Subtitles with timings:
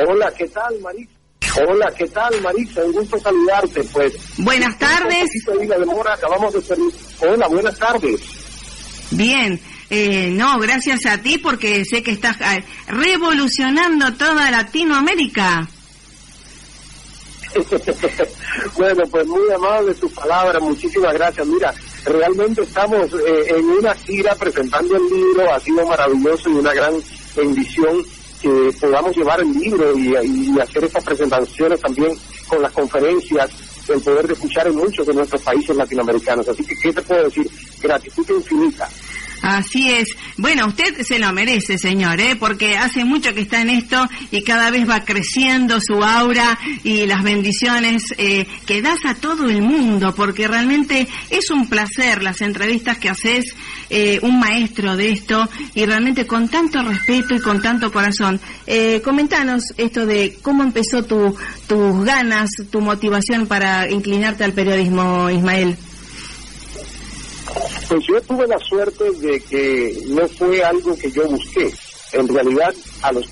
[0.00, 1.12] Hola, ¿qué tal, Marisa?
[1.66, 2.82] Hola, ¿qué tal, Marisa?
[2.84, 4.14] Un gusto saludarte, pues.
[4.38, 5.28] Buenas tardes.
[5.46, 6.76] Un de demora, acabamos de.
[7.20, 8.20] Hola, buenas tardes.
[9.10, 9.60] Bien,
[9.90, 15.68] eh, no, gracias a ti porque sé que estás eh, revolucionando toda Latinoamérica.
[18.76, 21.46] bueno, pues muy amable sus palabras, muchísimas gracias.
[21.46, 21.74] Mira,
[22.06, 26.94] realmente estamos eh, en una gira presentando el libro, ha sido maravilloso y una gran
[27.36, 28.02] bendición
[28.42, 32.12] que podamos llevar el libro y, hacer estas presentaciones también
[32.48, 33.50] con las conferencias,
[33.88, 36.48] el poder de escuchar en muchos de nuestros países latinoamericanos.
[36.48, 37.48] Así que, ¿qué te puedo decir?
[37.80, 38.88] Gratitud infinita.
[39.42, 40.08] Así es.
[40.36, 42.36] Bueno, usted se lo merece, señor, ¿eh?
[42.36, 47.06] porque hace mucho que está en esto y cada vez va creciendo su aura y
[47.06, 52.40] las bendiciones eh, que das a todo el mundo, porque realmente es un placer las
[52.40, 53.46] entrevistas que haces,
[53.90, 58.40] eh, un maestro de esto y realmente con tanto respeto y con tanto corazón.
[58.68, 65.28] Eh, comentanos esto de cómo empezó tu, tus ganas, tu motivación para inclinarte al periodismo,
[65.30, 65.76] Ismael.
[67.92, 71.70] Pues yo tuve la suerte de que no fue algo que yo busqué.
[72.14, 73.26] En realidad, a los,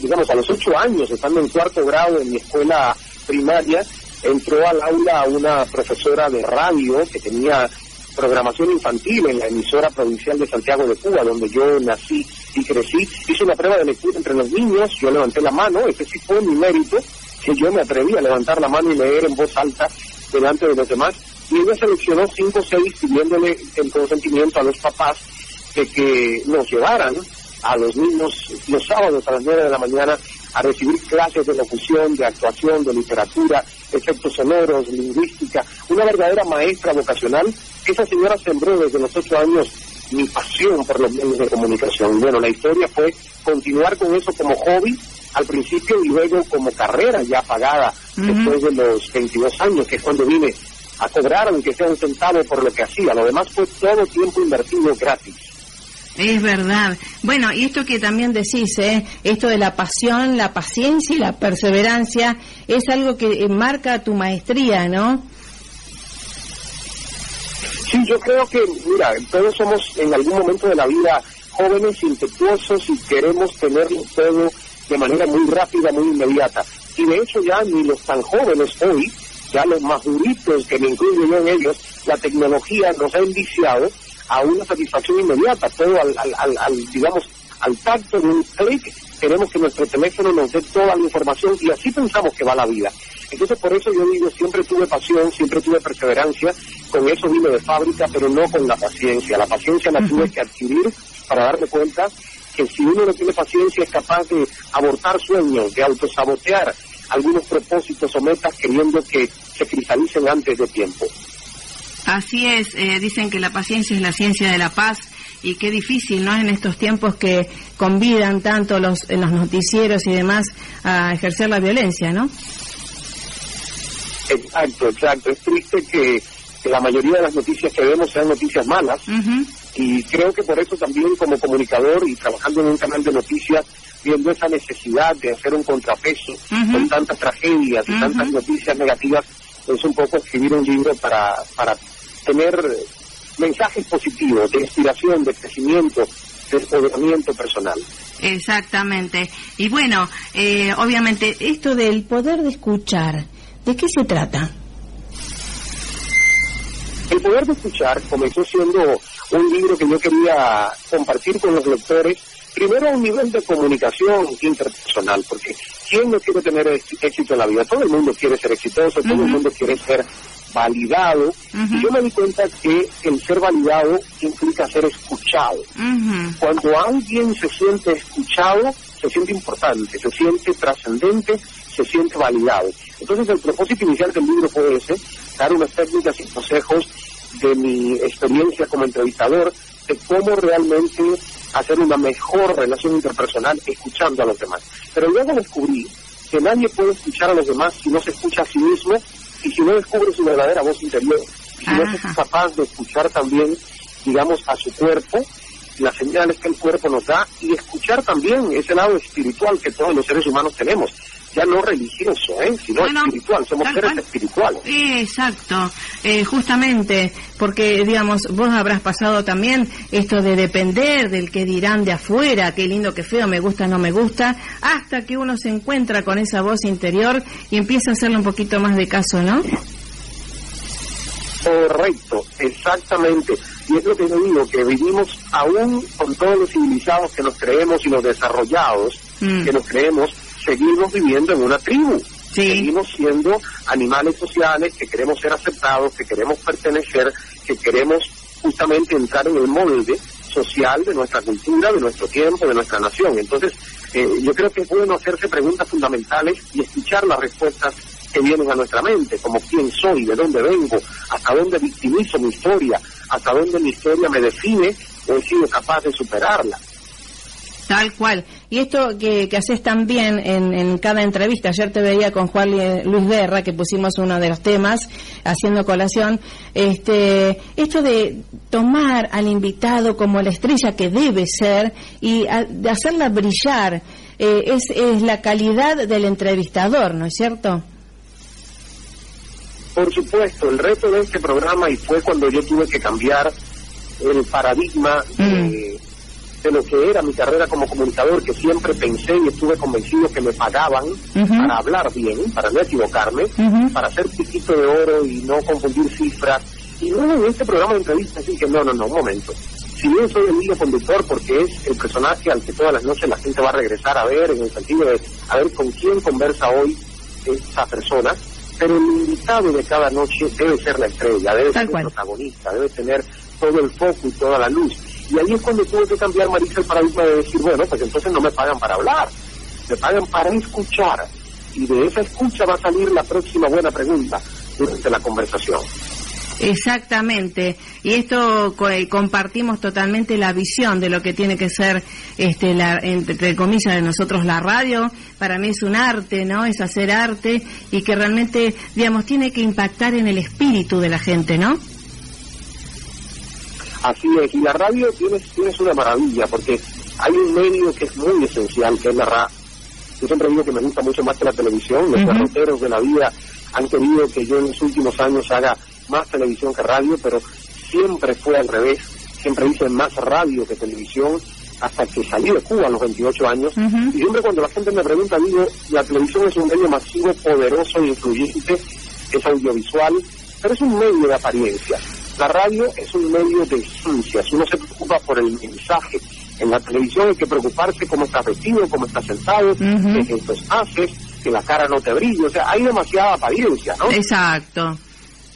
[0.00, 3.84] digamos, a los ocho años, estando en cuarto grado en mi escuela primaria,
[4.22, 7.68] entró al aula una profesora de radio que tenía
[8.14, 13.08] programación infantil en la emisora provincial de Santiago de Cuba, donde yo nací y crecí.
[13.26, 16.40] Hizo una prueba de lectura entre los niños, yo levanté la mano, ese sí fue
[16.42, 16.96] mi mérito,
[17.44, 19.88] que yo me atreví a levantar la mano y leer en voz alta
[20.30, 21.16] delante de los demás
[21.50, 25.18] y ella seleccionó cinco o seis pidiéndole el consentimiento a los papás
[25.74, 27.14] de que nos llevaran
[27.62, 30.18] a los niños los sábados a las nueve de la mañana
[30.54, 33.62] a recibir clases de locución, de actuación, de literatura,
[33.92, 37.52] efectos sonoros, lingüística, una verdadera maestra vocacional.
[37.86, 39.70] Esa señora sembró desde los ocho años
[40.12, 42.20] mi pasión por los medios de comunicación.
[42.20, 43.14] Bueno, la historia fue
[43.44, 44.98] continuar con eso como hobby
[45.34, 50.02] al principio y luego como carrera ya pagada después de los 22 años, que es
[50.02, 50.54] cuando vine
[50.98, 53.14] a cobrar aunque sea un centavo por lo que hacía.
[53.14, 55.34] Lo demás fue todo tiempo invertido gratis.
[56.16, 56.96] Es verdad.
[57.22, 59.04] Bueno, y esto que también decís, ¿eh?
[59.22, 64.88] esto de la pasión, la paciencia y la perseverancia, es algo que marca tu maestría,
[64.88, 65.22] ¿no?
[67.90, 72.88] Sí, yo creo que, mira, todos somos en algún momento de la vida jóvenes, impetuosos
[72.88, 74.50] y queremos tenerlo todo
[74.88, 76.64] de manera muy rápida, muy inmediata.
[76.96, 79.12] Y de hecho ya ni los tan jóvenes hoy
[79.52, 81.76] ya los más duritos, que me incluyo yo en ellos,
[82.06, 83.88] la tecnología nos ha indiciado
[84.28, 87.28] a una satisfacción inmediata, todo al, al, al, digamos,
[87.60, 91.70] al tacto de un clic, queremos que nuestro teléfono nos dé toda la información y
[91.70, 92.90] así pensamos que va la vida.
[93.30, 96.54] Entonces por eso yo digo, siempre tuve pasión, siempre tuve perseverancia,
[96.90, 99.38] con eso vine de fábrica, pero no con la paciencia.
[99.38, 100.92] La paciencia la tuve que adquirir
[101.28, 102.08] para darme cuenta
[102.54, 106.74] que si uno no tiene paciencia es capaz de abortar sueños, de autosabotear,
[107.10, 111.06] algunos propósitos o metas queriendo que se cristalicen antes de tiempo.
[112.06, 114.98] Así es, eh, dicen que la paciencia es la ciencia de la paz
[115.42, 116.34] y qué difícil, ¿no?
[116.34, 120.46] En estos tiempos que convidan tanto los, en los noticieros y demás
[120.84, 122.28] a ejercer la violencia, ¿no?
[124.28, 125.30] Exacto, exacto.
[125.30, 126.22] Es triste que,
[126.64, 129.00] la mayoría de las noticias que vemos sean noticias malas
[129.76, 133.64] y creo que por eso también como comunicador y trabajando en un canal de noticias
[134.02, 139.24] viendo esa necesidad de hacer un contrapeso con tantas tragedias y tantas noticias negativas,
[139.66, 141.76] es un poco escribir un libro para, para
[142.24, 142.56] tener
[143.38, 146.06] mensajes positivos de inspiración, de crecimiento,
[146.50, 147.78] de empoderamiento personal.
[148.20, 149.28] Exactamente.
[149.58, 153.24] Y bueno, eh, obviamente, esto del poder de escuchar,
[153.64, 154.50] ¿de qué se trata?
[157.10, 159.00] El poder de escuchar comenzó siendo
[159.30, 162.18] un libro que yo quería compartir con los lectores
[162.54, 165.54] primero a un nivel de comunicación interpersonal, porque
[165.88, 166.66] ¿quién no quiere tener
[167.02, 167.64] éxito en la vida?
[167.64, 170.04] Todo el mundo quiere ser exitoso, todo el mundo quiere ser
[170.54, 171.34] validado.
[171.52, 175.62] Y yo me di cuenta que el ser validado implica ser escuchado.
[176.38, 181.38] Cuando alguien se siente escuchado, se siente importante, se siente trascendente,
[181.76, 182.68] se siente validado.
[183.00, 184.96] Entonces el propósito inicial del libro fue ese,
[185.36, 186.88] dar unas técnicas y consejos
[187.40, 189.52] de mi experiencia como entrevistador
[189.86, 191.02] de cómo realmente
[191.52, 194.62] hacer una mejor relación interpersonal escuchando a los demás.
[194.94, 195.86] Pero luego descubrí
[196.30, 198.94] que nadie puede escuchar a los demás si no se escucha a sí mismo
[199.44, 201.20] y si no descubre su verdadera voz interior.
[201.60, 203.56] Y si no es capaz de escuchar también,
[204.04, 205.24] digamos, a su cuerpo,
[205.78, 209.94] las señales que el cuerpo nos da y escuchar también ese lado espiritual que todos
[209.94, 210.90] los seres humanos tenemos
[211.36, 212.56] ya no religioso, ¿eh?
[212.64, 214.62] sino espiritual, somos seres espirituales.
[214.64, 215.70] Exacto,
[216.02, 221.92] eh, justamente, porque digamos, vos habrás pasado también esto de depender del que dirán de
[221.92, 226.02] afuera, qué lindo, qué feo, me gusta, no me gusta, hasta que uno se encuentra
[226.02, 229.42] con esa voz interior y empieza a hacerle un poquito más de caso, ¿no?
[231.44, 233.34] Correcto, exactamente.
[233.68, 237.38] Y es lo que yo digo, que vivimos aún con todos los civilizados que nos
[237.38, 239.44] creemos y los desarrollados mm.
[239.44, 240.10] que nos creemos,
[240.46, 242.00] seguimos viviendo en una tribu.
[242.32, 247.12] Seguimos siendo animales sociales que queremos ser aceptados, que queremos pertenecer,
[247.46, 248.04] que queremos
[248.40, 249.98] justamente entrar en el molde
[250.30, 253.18] social de nuestra cultura, de nuestro tiempo, de nuestra nación.
[253.18, 253.54] Entonces,
[253.94, 257.74] eh, yo creo que es bueno hacerse preguntas fundamentales y escuchar las respuestas
[258.12, 260.76] que vienen a nuestra mente, como quién soy, de dónde vengo,
[261.10, 264.74] hasta dónde victimizo mi historia, hasta dónde mi historia me define
[265.08, 266.58] o he sido capaz de superarla.
[267.66, 268.24] Tal cual.
[268.48, 272.52] Y esto que, que haces también en, en, cada entrevista, ayer te veía con Juan
[272.84, 274.88] Luis Guerra, que pusimos uno de los temas,
[275.24, 276.20] haciendo colación,
[276.54, 283.08] este, esto de tomar al invitado como la estrella que debe ser y de hacerla
[283.08, 283.82] brillar,
[284.18, 287.62] eh, es, es la calidad del entrevistador, ¿no es cierto?
[289.74, 293.30] Por supuesto, el reto de este programa, y fue cuando yo tuve que cambiar
[294.00, 295.45] el paradigma de,
[296.42, 300.20] de lo que era mi carrera como comunicador, que siempre pensé y estuve convencido que
[300.20, 300.84] me pagaban
[301.28, 303.24] para hablar bien, para no equivocarme,
[303.72, 306.42] para hacer piquito de oro y no confundir cifras.
[306.80, 309.32] Y luego en este programa de entrevistas dije, no, no, no, un momento.
[309.76, 313.08] Si bien soy el hilo conductor porque es el personaje al que todas las noches
[313.08, 316.00] la gente va a regresar a ver, en el sentido de a ver con quién
[316.00, 316.76] conversa hoy
[317.26, 318.14] esa persona,
[318.58, 322.68] pero el invitado de cada noche debe ser la estrella, debe ser el protagonista, debe
[322.70, 323.04] tener
[323.38, 324.74] todo el foco y toda la luz.
[325.10, 328.12] Y ahí es cuando tuve que cambiar, Marisa, el paradigma de decir, bueno, pues entonces
[328.12, 329.08] no me pagan para hablar,
[329.68, 331.06] me pagan para escuchar.
[331.54, 334.20] Y de esa escucha va a salir la próxima buena pregunta
[334.58, 335.60] durante la conversación.
[336.40, 337.56] Exactamente.
[337.82, 341.82] Y esto eh, compartimos totalmente la visión de lo que tiene que ser,
[342.18, 344.90] este, la, entre comillas, de nosotros la radio.
[345.18, 346.44] Para mí es un arte, ¿no?
[346.44, 350.98] Es hacer arte y que realmente, digamos, tiene que impactar en el espíritu de la
[350.98, 351.58] gente, ¿no?
[353.86, 355.16] Así es, y la radio tiene,
[355.60, 356.60] una maravilla, porque
[356.98, 359.36] hay un medio que es muy esencial, que es la radio.
[360.00, 362.80] Yo siempre digo que me gusta mucho más que la televisión, los derroteros de la
[362.80, 363.12] vida
[363.52, 365.56] han querido que yo en los últimos años haga
[365.88, 367.20] más televisión que radio, pero
[367.70, 368.80] siempre fue al revés,
[369.22, 371.20] siempre hice más radio que televisión
[371.60, 373.54] hasta que salí de Cuba a los 28 años.
[373.94, 377.78] Y siempre cuando la gente me pregunta, digo, la televisión es un medio masivo, poderoso
[377.78, 378.58] e influyente,
[379.12, 379.94] es audiovisual,
[380.42, 381.78] pero es un medio de apariencia.
[382.18, 386.00] La radio es un medio de ciencias, uno se preocupa por el mensaje.
[386.38, 390.90] En la televisión hay que preocuparse cómo estás vestido, cómo estás sentado, qué gestos haces,
[391.22, 393.90] que la cara no te brille, o sea, hay demasiada apariencia, ¿no?
[393.90, 394.78] Exacto.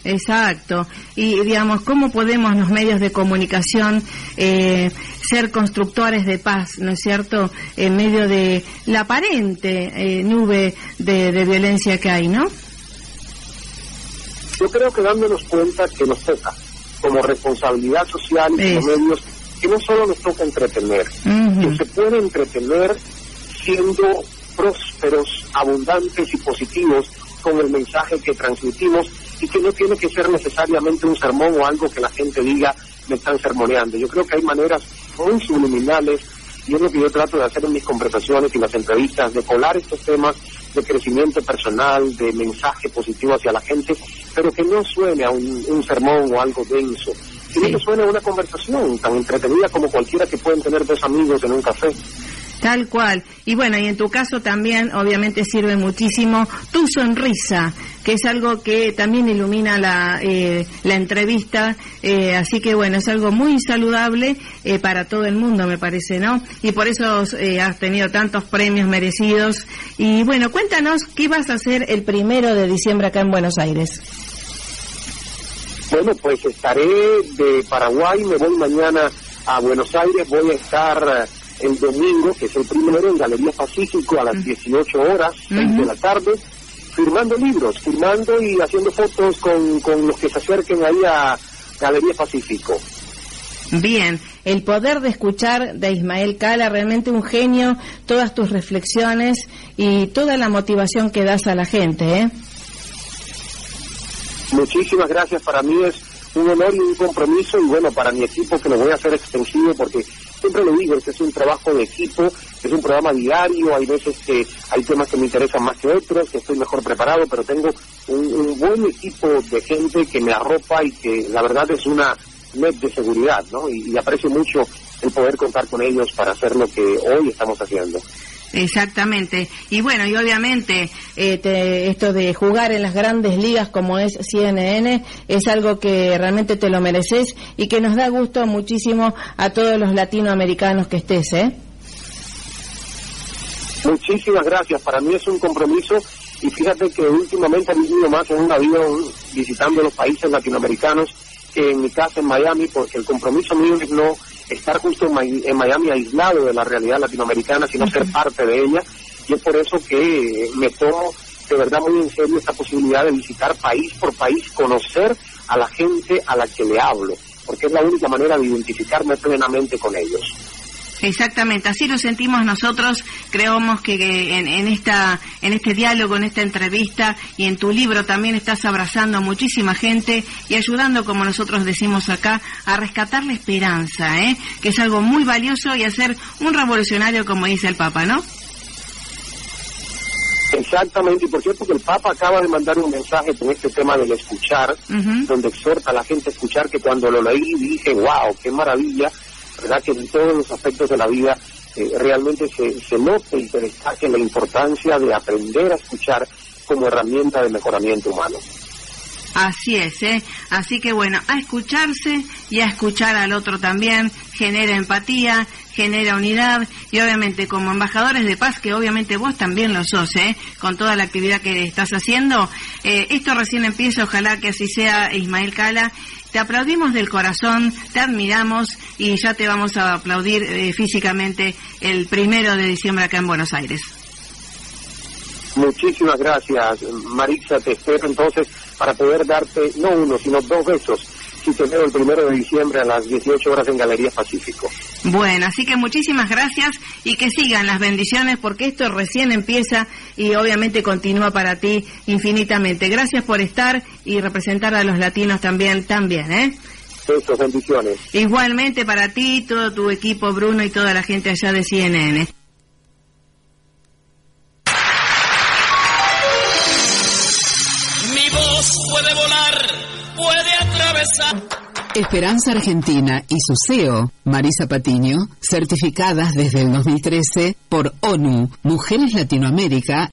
[0.05, 0.87] Exacto.
[1.15, 4.03] Y digamos, ¿cómo podemos los medios de comunicación
[4.37, 4.91] eh,
[5.29, 11.33] ser constructores de paz, ¿no es cierto?, en medio de la aparente eh, nube de,
[11.33, 12.47] de, violencia que hay, ¿no?
[14.59, 16.55] Yo creo que dándonos cuenta que nos toca,
[17.01, 19.23] como responsabilidad social y como medios
[19.61, 22.97] que no solo nos toca entretener, que se puede entretener
[23.63, 24.23] siendo
[24.57, 27.11] prósperos, abundantes y positivos
[27.43, 29.07] con el mensaje que transmitimos
[29.41, 32.75] y que no tiene que ser necesariamente un sermón o algo que la gente diga
[33.09, 33.97] me están sermoneando.
[33.97, 34.83] Yo creo que hay maneras
[35.19, 36.21] muy subliminales
[36.67, 39.43] y es lo que yo trato de hacer en mis conversaciones y las entrevistas, de
[39.43, 40.37] colar estos temas
[40.75, 43.97] de crecimiento personal, de mensaje positivo hacia la gente,
[44.35, 47.13] pero que no suene a un, sermón o algo denso,
[47.53, 51.43] sino que suene a una conversación tan entretenida como cualquiera que pueden tener dos amigos
[51.45, 51.93] en un café.
[52.61, 53.23] Tal cual.
[53.47, 57.73] Y bueno, y en tu caso también obviamente sirve muchísimo tu sonrisa,
[58.05, 61.77] que es algo que también ilumina la, eh, la entrevista.
[62.03, 66.19] Eh, así que bueno, es algo muy saludable eh, para todo el mundo, me parece,
[66.19, 66.43] ¿no?
[66.63, 67.25] Y por eso
[67.61, 69.67] has tenido tantos premios merecidos.
[69.97, 74.03] Y bueno, cuéntanos qué vas a hacer el primero de diciembre acá en Buenos Aires.
[75.91, 79.11] Bueno, pues estaré de Paraguay, me voy mañana
[79.47, 81.29] a Buenos Aires, voy a estar
[81.63, 85.95] el domingo, que es el primero, en Galería Pacífico a las 18 horas, de la
[85.95, 86.33] tarde,
[86.95, 91.39] firmando libros, firmando y haciendo fotos con, con los que se acerquen ahí a
[91.81, 92.79] Galería Pacífico.
[93.73, 97.77] Bien, el poder de escuchar de Ismael Cala, realmente un genio,
[98.07, 102.21] todas tus reflexiones y toda la motivación que das a la gente.
[102.21, 102.31] ¿eh?
[104.53, 108.59] Muchísimas gracias, para mí es un honor y un compromiso y bueno, para mi equipo
[108.59, 111.83] que lo voy a hacer extensivo porque siempre lo digo, este es un trabajo de
[111.83, 115.89] equipo, es un programa diario, hay veces que hay temas que me interesan más que
[115.89, 117.71] otros, que estoy mejor preparado, pero tengo
[118.09, 122.17] un buen equipo de gente que me arropa y que la verdad es una
[122.55, 123.69] net de seguridad, ¿no?
[123.69, 124.67] Y, aprecio mucho
[125.03, 128.01] el poder contar con ellos para hacer lo que hoy estamos haciendo.
[128.53, 129.49] Exactamente.
[129.71, 135.05] Y bueno, y obviamente eh, esto de jugar en las grandes ligas como es CNN
[135.29, 139.79] es algo que realmente te lo mereces y que nos da gusto muchísimo a todos
[139.79, 141.53] los latinoamericanos que estés, ¿eh?
[143.85, 144.83] Muchísimas gracias.
[144.83, 145.97] Para mí es un compromiso
[146.43, 151.15] y fíjate que últimamente he vivido más en un avión visitando los países latinoamericanos
[151.55, 154.17] que en mi casa en Miami, porque el compromiso mío es no
[154.51, 158.83] estar justo en, Miami aislado de la realidad latinoamericana, sino ser parte de ella.
[159.29, 161.15] Y es por eso que me tomo
[161.49, 165.17] de verdad muy en serio esta posibilidad de visitar país por país, conocer
[165.49, 167.15] a la gente a la que le hablo,
[167.45, 170.50] porque es la única manera de identificarme plenamente con ellos.
[171.03, 173.05] Exactamente, así lo sentimos nosotros.
[173.31, 178.35] Creemos que en, esta, en este diálogo, en esta entrevista y en tu libro también
[178.35, 184.21] estás abrazando a muchísima gente y ayudando, como nosotros decimos acá, a rescatar la esperanza,
[184.21, 184.37] ¿eh?
[184.61, 188.23] que es algo muy valioso y a ser un revolucionario, como dice el Papa, ¿no?
[190.53, 193.97] Exactamente, y por cierto que el Papa acaba de mandar un mensaje con este tema
[193.97, 198.37] del escuchar, donde exhorta a la gente a escuchar, que cuando lo leí dije, wow,
[198.43, 199.11] qué maravilla,
[199.61, 199.83] ¿verdad?
[199.83, 201.37] Que en todos los aspectos de la vida
[201.77, 206.27] eh, realmente se, se note y se destaque la importancia de aprender a escuchar
[206.67, 208.39] como herramienta de mejoramiento humano.
[209.35, 210.23] Así es, ¿eh?
[210.51, 216.67] Así que bueno, a escucharse y a escuchar al otro también genera empatía, genera unidad
[216.91, 220.37] y obviamente como embajadores de paz, que obviamente vos también lo sos, ¿eh?
[220.59, 222.51] Con toda la actividad que estás haciendo,
[222.83, 225.93] eh, esto recién empieza, ojalá que así sea Ismael Cala
[226.33, 228.69] te aplaudimos del corazón, te admiramos
[228.99, 233.53] y ya te vamos a aplaudir eh, físicamente el primero de diciembre acá en Buenos
[233.53, 233.81] Aires.
[235.57, 237.59] Muchísimas gracias, Marisa.
[237.59, 238.47] Te espero entonces
[238.79, 241.09] para poder darte no uno, sino dos besos
[241.45, 244.69] si te el primero de diciembre a las 18 horas en Galería Pacífico.
[245.05, 246.71] Bueno, así que muchísimas gracias
[247.05, 252.89] y que sigan las bendiciones porque esto recién empieza y obviamente continúa para ti infinitamente.
[252.89, 256.55] Gracias por estar y representar a los latinos también, también, ¿eh?
[257.09, 257.97] Eso, bendiciones.
[258.13, 262.29] Igualmente para ti, todo tu equipo, Bruno y toda la gente allá de CNN.
[268.15, 269.67] Mi voz puede volar,
[270.15, 271.70] puede atravesar.
[271.95, 280.09] Esperanza Argentina y su CEO, Marisa Patiño, certificadas desde el 2013 por ONU, Mujeres Latinoamérica